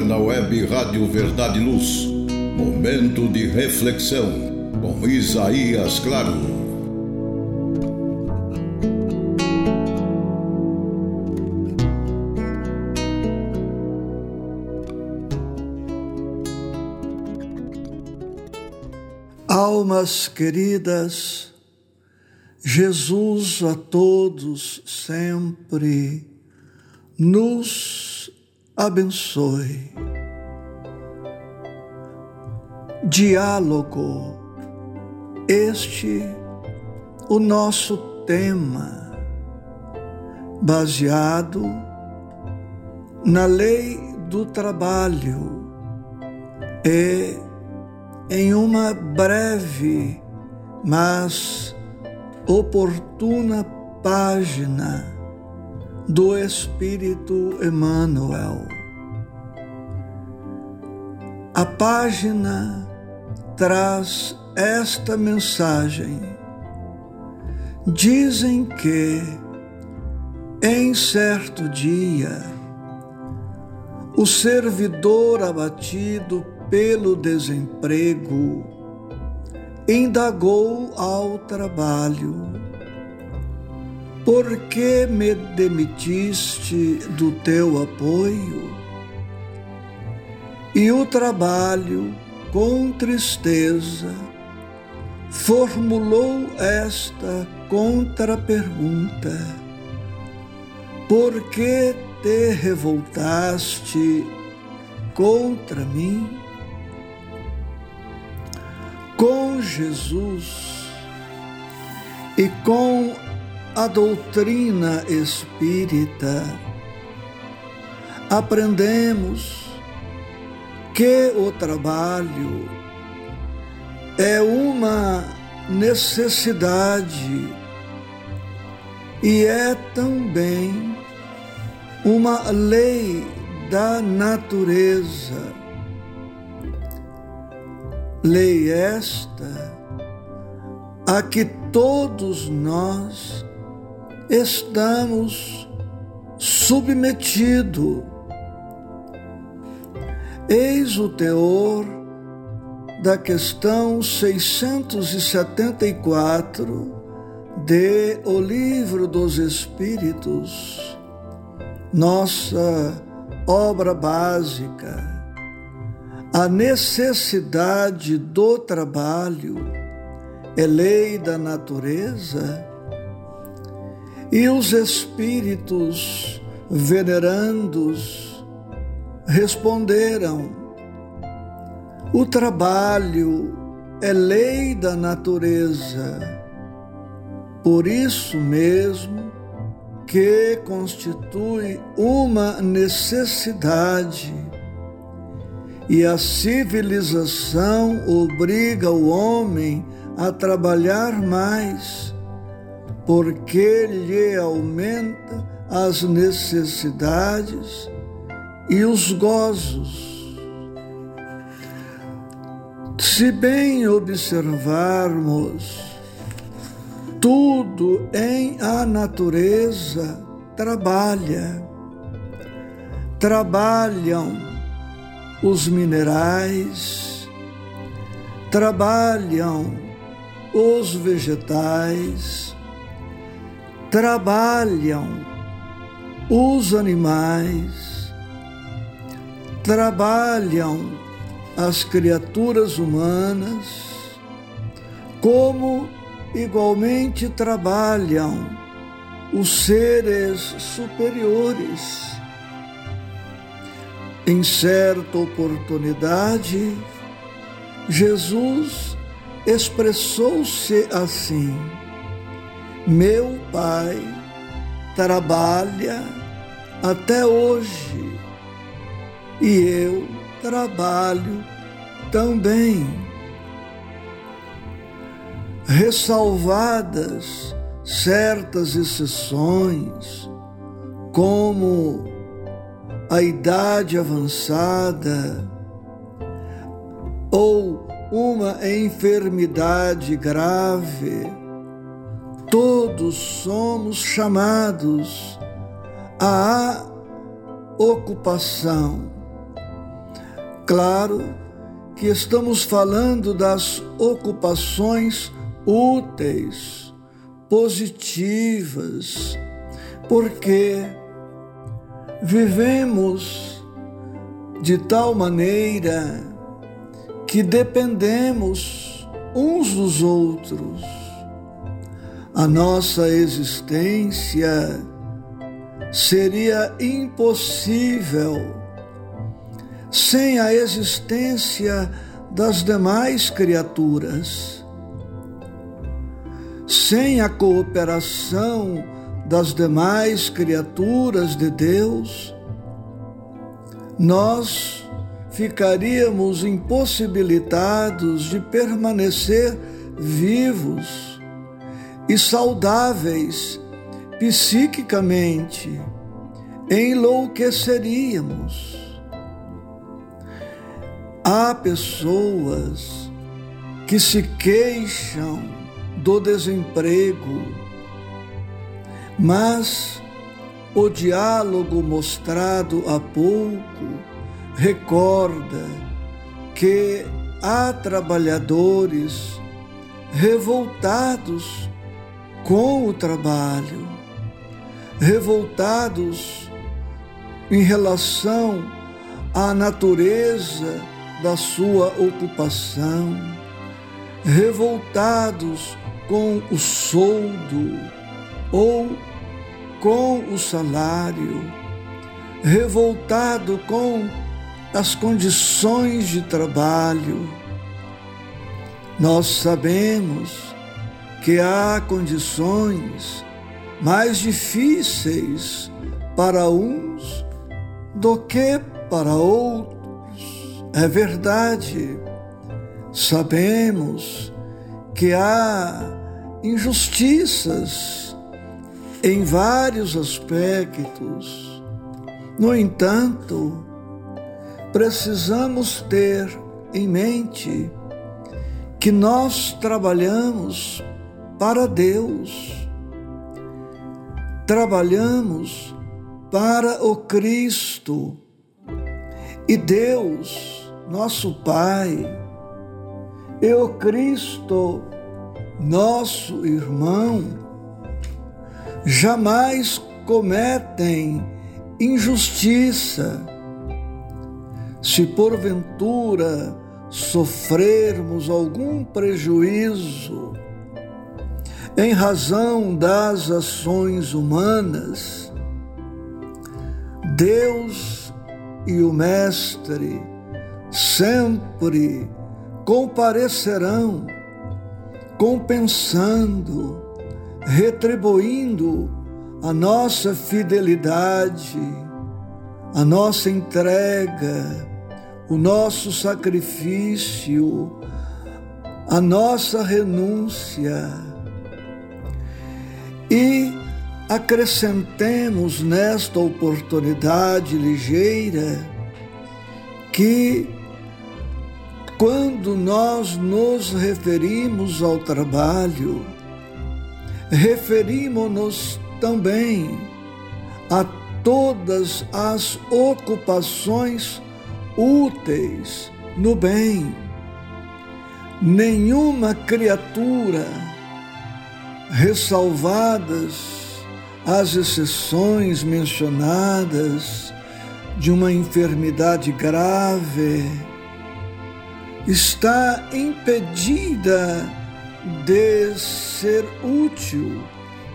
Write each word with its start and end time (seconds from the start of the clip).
agora 0.00 0.04
na 0.04 0.16
web 0.16 0.66
Rádio 0.66 1.06
Verdade 1.06 1.58
e 1.58 1.62
Luz. 1.62 2.06
Momento 2.56 3.28
de 3.28 3.46
reflexão 3.46 4.70
com 4.80 5.06
Isaías 5.06 5.98
Claro. 5.98 6.60
Almas 19.48 20.28
queridas, 20.28 21.52
Jesus 22.64 23.62
a 23.62 23.74
todos 23.74 24.82
sempre 24.86 26.24
nos 27.18 28.09
abençoe. 28.80 29.92
Diálogo, 33.04 34.40
este 35.46 36.22
o 37.28 37.38
nosso 37.38 37.98
tema, 38.24 39.12
baseado 40.62 41.62
na 43.22 43.44
lei 43.44 43.98
do 44.30 44.46
trabalho 44.46 45.62
e 46.82 47.36
em 48.30 48.54
uma 48.54 48.94
breve, 48.94 50.22
mas 50.82 51.76
oportuna 52.46 53.62
página 54.02 55.19
do 56.10 56.36
Espírito 56.36 57.56
Emmanuel. 57.62 58.66
A 61.54 61.64
página 61.64 62.84
traz 63.56 64.36
esta 64.56 65.16
mensagem. 65.16 66.18
Dizem 67.86 68.64
que, 68.64 69.22
em 70.60 70.92
certo 70.94 71.68
dia, 71.68 72.42
o 74.16 74.26
servidor 74.26 75.44
abatido 75.44 76.44
pelo 76.68 77.14
desemprego 77.14 78.64
indagou 79.88 80.92
ao 80.96 81.38
trabalho 81.38 82.59
por 84.24 84.56
que 84.68 85.06
me 85.06 85.34
demitiste 85.34 87.00
do 87.16 87.32
teu 87.40 87.82
apoio? 87.82 88.70
E 90.74 90.92
o 90.92 91.04
trabalho, 91.06 92.14
com 92.52 92.92
tristeza, 92.92 94.14
formulou 95.30 96.46
esta 96.58 97.46
contra-pergunta: 97.68 99.36
Por 101.08 101.50
que 101.50 101.94
te 102.22 102.50
revoltaste 102.50 104.24
contra 105.14 105.84
mim? 105.86 106.38
Com 109.16 109.60
Jesus 109.60 110.88
e 112.38 112.48
com 112.64 113.14
a 113.80 113.86
doutrina 113.86 115.02
espírita, 115.08 116.44
aprendemos 118.28 119.70
que 120.92 121.32
o 121.34 121.50
trabalho 121.52 122.68
é 124.18 124.38
uma 124.42 125.24
necessidade 125.70 127.48
e 129.22 129.44
é 129.46 129.74
também 129.94 130.94
uma 132.04 132.50
lei 132.50 133.26
da 133.70 134.02
natureza. 134.02 135.54
Lei 138.22 138.70
esta 138.70 139.74
a 141.06 141.22
que 141.22 141.46
todos 141.72 142.46
nós 142.46 143.48
estamos 144.30 145.68
submetidos. 146.38 148.04
Eis 150.48 150.96
o 150.96 151.08
teor 151.08 151.84
da 153.02 153.18
questão 153.18 154.00
674 154.00 156.94
de 157.66 158.20
O 158.24 158.38
Livro 158.40 159.08
dos 159.08 159.38
Espíritos, 159.38 160.96
nossa 161.92 163.02
obra 163.46 163.92
básica, 163.92 165.20
a 166.32 166.48
necessidade 166.48 168.16
do 168.16 168.58
trabalho 168.58 169.56
é 170.56 170.66
lei 170.66 171.18
da 171.18 171.36
natureza 171.36 172.69
e 174.32 174.48
os 174.48 174.72
espíritos 174.72 176.40
venerandos 176.70 178.44
responderam: 179.26 180.50
o 182.12 182.24
trabalho 182.24 183.56
é 184.00 184.12
lei 184.12 184.74
da 184.74 184.94
natureza, 184.96 186.18
por 187.62 187.86
isso 187.86 188.36
mesmo 188.38 189.30
que 190.06 190.60
constitui 190.64 191.80
uma 191.96 192.60
necessidade. 192.60 194.34
E 195.88 196.04
a 196.04 196.16
civilização 196.16 198.00
obriga 198.08 198.90
o 198.90 199.08
homem 199.08 199.84
a 200.16 200.30
trabalhar 200.30 201.20
mais 201.20 202.14
porque 203.10 203.88
lhe 203.88 204.36
aumenta 204.36 205.44
as 205.68 206.04
necessidades 206.04 207.90
e 208.68 208.84
os 208.84 209.10
gozos. 209.10 210.38
Se 213.00 213.32
bem 213.32 213.88
observarmos, 213.88 215.82
tudo 217.20 218.08
em 218.14 218.60
a 218.60 218.86
natureza 218.86 220.24
trabalha. 220.56 221.60
Trabalham 223.18 224.38
os 225.42 225.66
minerais, 225.66 227.28
trabalham 228.52 229.76
os 230.54 230.94
vegetais, 230.94 232.54
trabalham 233.90 235.26
os 236.28 236.72
animais, 236.74 238.12
trabalham 239.64 240.92
as 241.56 241.82
criaturas 241.82 242.78
humanas, 242.78 243.90
como 245.20 245.88
igualmente 246.34 247.28
trabalham 247.28 248.48
os 249.32 249.64
seres 249.64 250.40
superiores. 250.58 252.10
Em 254.24 254.44
certa 254.44 255.18
oportunidade, 255.18 256.76
Jesus 257.88 258.96
expressou-se 259.44 260.86
assim: 260.92 261.52
meu 262.86 263.38
pai 263.52 263.98
trabalha 264.96 266.02
até 266.82 267.24
hoje 267.24 268.18
e 269.40 269.58
eu 269.66 270.08
trabalho 270.42 271.44
também. 272.10 272.86
Ressalvadas 275.66 277.54
certas 277.84 278.74
exceções, 278.74 280.28
como 281.12 282.04
a 283.10 283.22
idade 283.22 283.98
avançada 283.98 285.48
ou 287.30 287.88
uma 288.12 288.58
enfermidade 288.68 290.16
grave, 290.16 291.39
Todos 292.50 293.14
somos 293.14 293.96
chamados 293.96 295.38
à 296.18 296.84
ocupação 297.78 299.10
Claro 300.70 301.34
que 301.96 302.06
estamos 302.06 302.62
falando 302.62 303.34
das 303.34 303.82
ocupações 303.98 305.32
úteis, 305.66 306.94
positivas, 307.48 309.36
porque 310.08 310.76
vivemos 312.22 313.60
de 314.62 314.78
tal 314.78 315.12
maneira 315.12 316.22
que 317.26 317.42
dependemos 317.42 319.08
uns 319.34 319.74
dos 319.74 320.04
outros. 320.04 320.99
A 322.40 322.48
nossa 322.48 323.06
existência 323.06 324.82
seria 325.92 326.74
impossível 326.80 328.34
sem 329.90 330.38
a 330.38 330.50
existência 330.50 331.90
das 332.30 332.64
demais 332.64 333.28
criaturas, 333.28 334.64
sem 336.66 337.20
a 337.20 337.28
cooperação 337.28 338.82
das 339.26 339.52
demais 339.52 340.30
criaturas 340.30 341.36
de 341.36 341.50
Deus, 341.50 342.34
nós 343.98 344.88
ficaríamos 345.30 346.42
impossibilitados 346.42 348.30
de 348.30 348.40
permanecer 348.40 349.58
vivos 349.98 351.19
e 352.10 352.18
saudáveis 352.18 353.58
psiquicamente, 354.18 355.80
enlouqueceríamos. 356.68 358.76
Há 361.22 361.54
pessoas 361.54 363.08
que 363.86 364.00
se 364.00 364.24
queixam 364.24 365.40
do 365.98 366.18
desemprego, 366.18 367.44
mas 369.16 370.02
o 370.74 370.88
diálogo 370.88 371.80
mostrado 371.80 372.82
há 372.88 372.98
pouco 372.98 373.86
recorda 374.56 375.64
que 376.56 377.06
há 377.40 377.72
trabalhadores 377.72 379.40
revoltados 380.12 381.69
com 382.44 382.86
o 382.86 382.92
trabalho 382.92 383.88
revoltados 385.00 386.50
em 387.50 387.62
relação 387.62 388.62
à 389.32 389.54
natureza 389.54 390.80
da 391.22 391.36
sua 391.36 391.88
ocupação, 391.98 393.16
revoltados 394.24 395.76
com 396.06 396.42
o 396.50 396.58
soldo 396.58 397.78
ou 398.52 398.94
com 399.80 400.18
o 400.32 400.38
salário, 400.38 401.50
revoltado 402.44 403.58
com 403.66 404.06
as 404.74 404.94
condições 404.94 406.08
de 406.08 406.20
trabalho. 406.22 407.28
Nós 408.98 409.26
sabemos 409.26 410.49
que 411.22 411.38
há 411.38 411.82
condições 411.86 413.24
mais 413.82 414.18
difíceis 414.18 415.70
para 416.16 416.48
uns 416.48 417.24
do 417.94 418.18
que 418.18 418.60
para 418.88 419.14
outros. 419.14 420.64
É 420.72 420.86
verdade, 420.86 421.98
sabemos 422.92 424.32
que 424.94 425.12
há 425.12 425.80
injustiças 426.42 428.16
em 429.02 429.24
vários 429.24 429.96
aspectos. 429.96 431.62
No 432.38 432.54
entanto, 432.54 433.64
precisamos 434.72 435.82
ter 435.88 436.30
em 436.72 436.86
mente 436.86 437.70
que 438.78 438.90
nós 438.90 439.52
trabalhamos 439.60 440.82
para 441.40 441.66
Deus 441.66 442.68
trabalhamos 444.46 445.74
para 446.30 446.84
o 446.84 446.96
Cristo. 446.96 448.14
E 449.48 449.56
Deus, 449.56 450.70
nosso 450.90 451.32
Pai, 451.42 452.06
e 453.40 453.54
o 453.54 453.70
Cristo, 453.70 454.82
nosso 455.58 456.44
irmão, 456.44 457.24
jamais 458.84 459.78
cometem 460.04 461.24
injustiça. 461.80 463.26
Se 464.82 465.06
porventura 465.06 466.54
sofrermos 466.90 468.28
algum 468.28 468.84
prejuízo, 468.84 470.34
em 471.76 471.92
razão 471.92 472.74
das 472.74 473.30
ações 473.30 474.12
humanas, 474.14 475.32
Deus 477.16 478.12
e 478.66 478.82
o 478.82 478.92
Mestre 478.92 480.02
sempre 480.70 482.08
comparecerão, 482.64 484.06
compensando, 485.18 486.82
retribuindo 487.42 488.90
a 489.42 489.52
nossa 489.52 490.14
fidelidade, 490.14 491.58
a 492.74 492.84
nossa 492.84 493.30
entrega, 493.30 494.68
o 495.28 495.36
nosso 495.36 495.92
sacrifício, 495.92 497.80
a 498.88 499.00
nossa 499.00 499.62
renúncia 499.62 501.09
e 503.10 503.52
acrescentemos 504.08 505.60
nesta 505.60 506.18
oportunidade 506.20 507.56
ligeira 507.56 508.64
que, 509.92 510.48
quando 511.98 512.56
nós 512.56 513.16
nos 513.16 513.72
referimos 513.72 514.82
ao 514.82 514.98
trabalho, 514.98 516.04
referimos-nos 517.30 518.78
também 519.00 519.78
a 520.70 520.84
todas 521.24 522.04
as 522.12 522.58
ocupações 522.70 524.22
úteis 524.76 525.90
no 526.16 526.34
bem. 526.34 526.94
Nenhuma 528.40 529.34
criatura 529.34 530.46
ressalvadas 531.90 533.60
as 534.26 534.54
exceções 534.54 535.62
mencionadas 535.62 537.32
de 537.98 538.10
uma 538.10 538.32
enfermidade 538.32 539.32
grave, 539.32 540.50
está 542.06 542.88
impedida 542.92 544.48
de 545.24 545.78
ser 545.78 546.44
útil, 546.62 547.42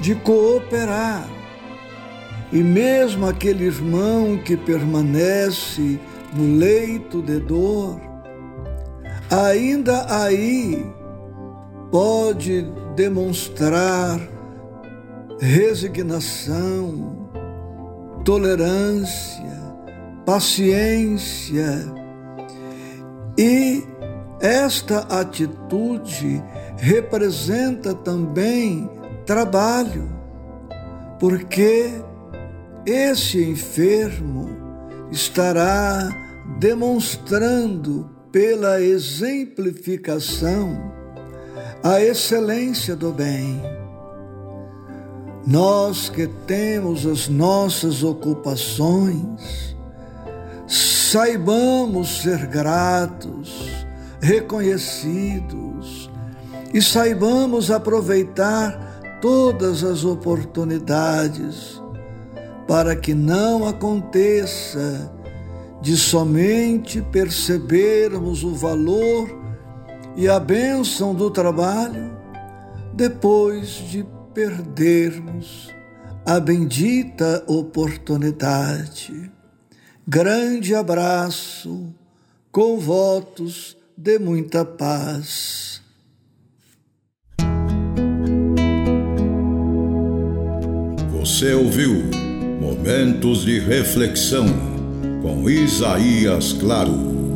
de 0.00 0.14
cooperar. 0.16 1.28
E 2.52 2.62
mesmo 2.62 3.26
aquele 3.26 3.64
irmão 3.64 4.38
que 4.38 4.56
permanece 4.56 5.98
no 6.34 6.56
leito 6.56 7.22
de 7.22 7.38
dor, 7.38 8.00
ainda 9.30 10.06
aí 10.08 10.84
pode 11.90 12.66
demonstrar 12.94 14.20
resignação, 15.40 17.28
tolerância, 18.24 19.60
paciência. 20.24 21.84
E 23.36 23.82
esta 24.40 25.00
atitude 25.20 26.40
representa 26.76 27.92
também 27.94 28.88
trabalho, 29.26 30.08
porque 31.18 31.90
esse 32.86 33.42
enfermo 33.42 34.48
estará 35.10 36.08
demonstrando 36.58 38.08
pela 38.30 38.80
exemplificação 38.80 41.01
a 41.82 42.00
excelência 42.00 42.94
do 42.94 43.12
bem. 43.12 43.60
Nós 45.44 46.08
que 46.08 46.28
temos 46.46 47.04
as 47.04 47.28
nossas 47.28 48.04
ocupações, 48.04 49.76
saibamos 50.68 52.22
ser 52.22 52.46
gratos, 52.46 53.68
reconhecidos 54.20 56.08
e 56.72 56.80
saibamos 56.80 57.72
aproveitar 57.72 59.18
todas 59.20 59.82
as 59.82 60.04
oportunidades 60.04 61.82
para 62.68 62.94
que 62.94 63.12
não 63.12 63.66
aconteça 63.66 65.12
de 65.80 65.96
somente 65.96 67.02
percebermos 67.02 68.44
o 68.44 68.54
valor 68.54 69.41
e 70.16 70.28
a 70.28 70.38
bênção 70.38 71.14
do 71.14 71.30
trabalho 71.30 72.16
depois 72.94 73.68
de 73.90 74.04
perdermos 74.34 75.68
a 76.26 76.38
bendita 76.38 77.42
oportunidade. 77.46 79.30
Grande 80.06 80.74
abraço, 80.74 81.92
com 82.50 82.78
votos 82.78 83.76
de 83.96 84.18
muita 84.18 84.64
paz. 84.64 85.80
Você 91.10 91.54
ouviu 91.54 92.10
Momentos 92.60 93.44
de 93.44 93.58
Reflexão 93.60 94.46
com 95.22 95.48
Isaías 95.48 96.52
Claro. 96.52 97.31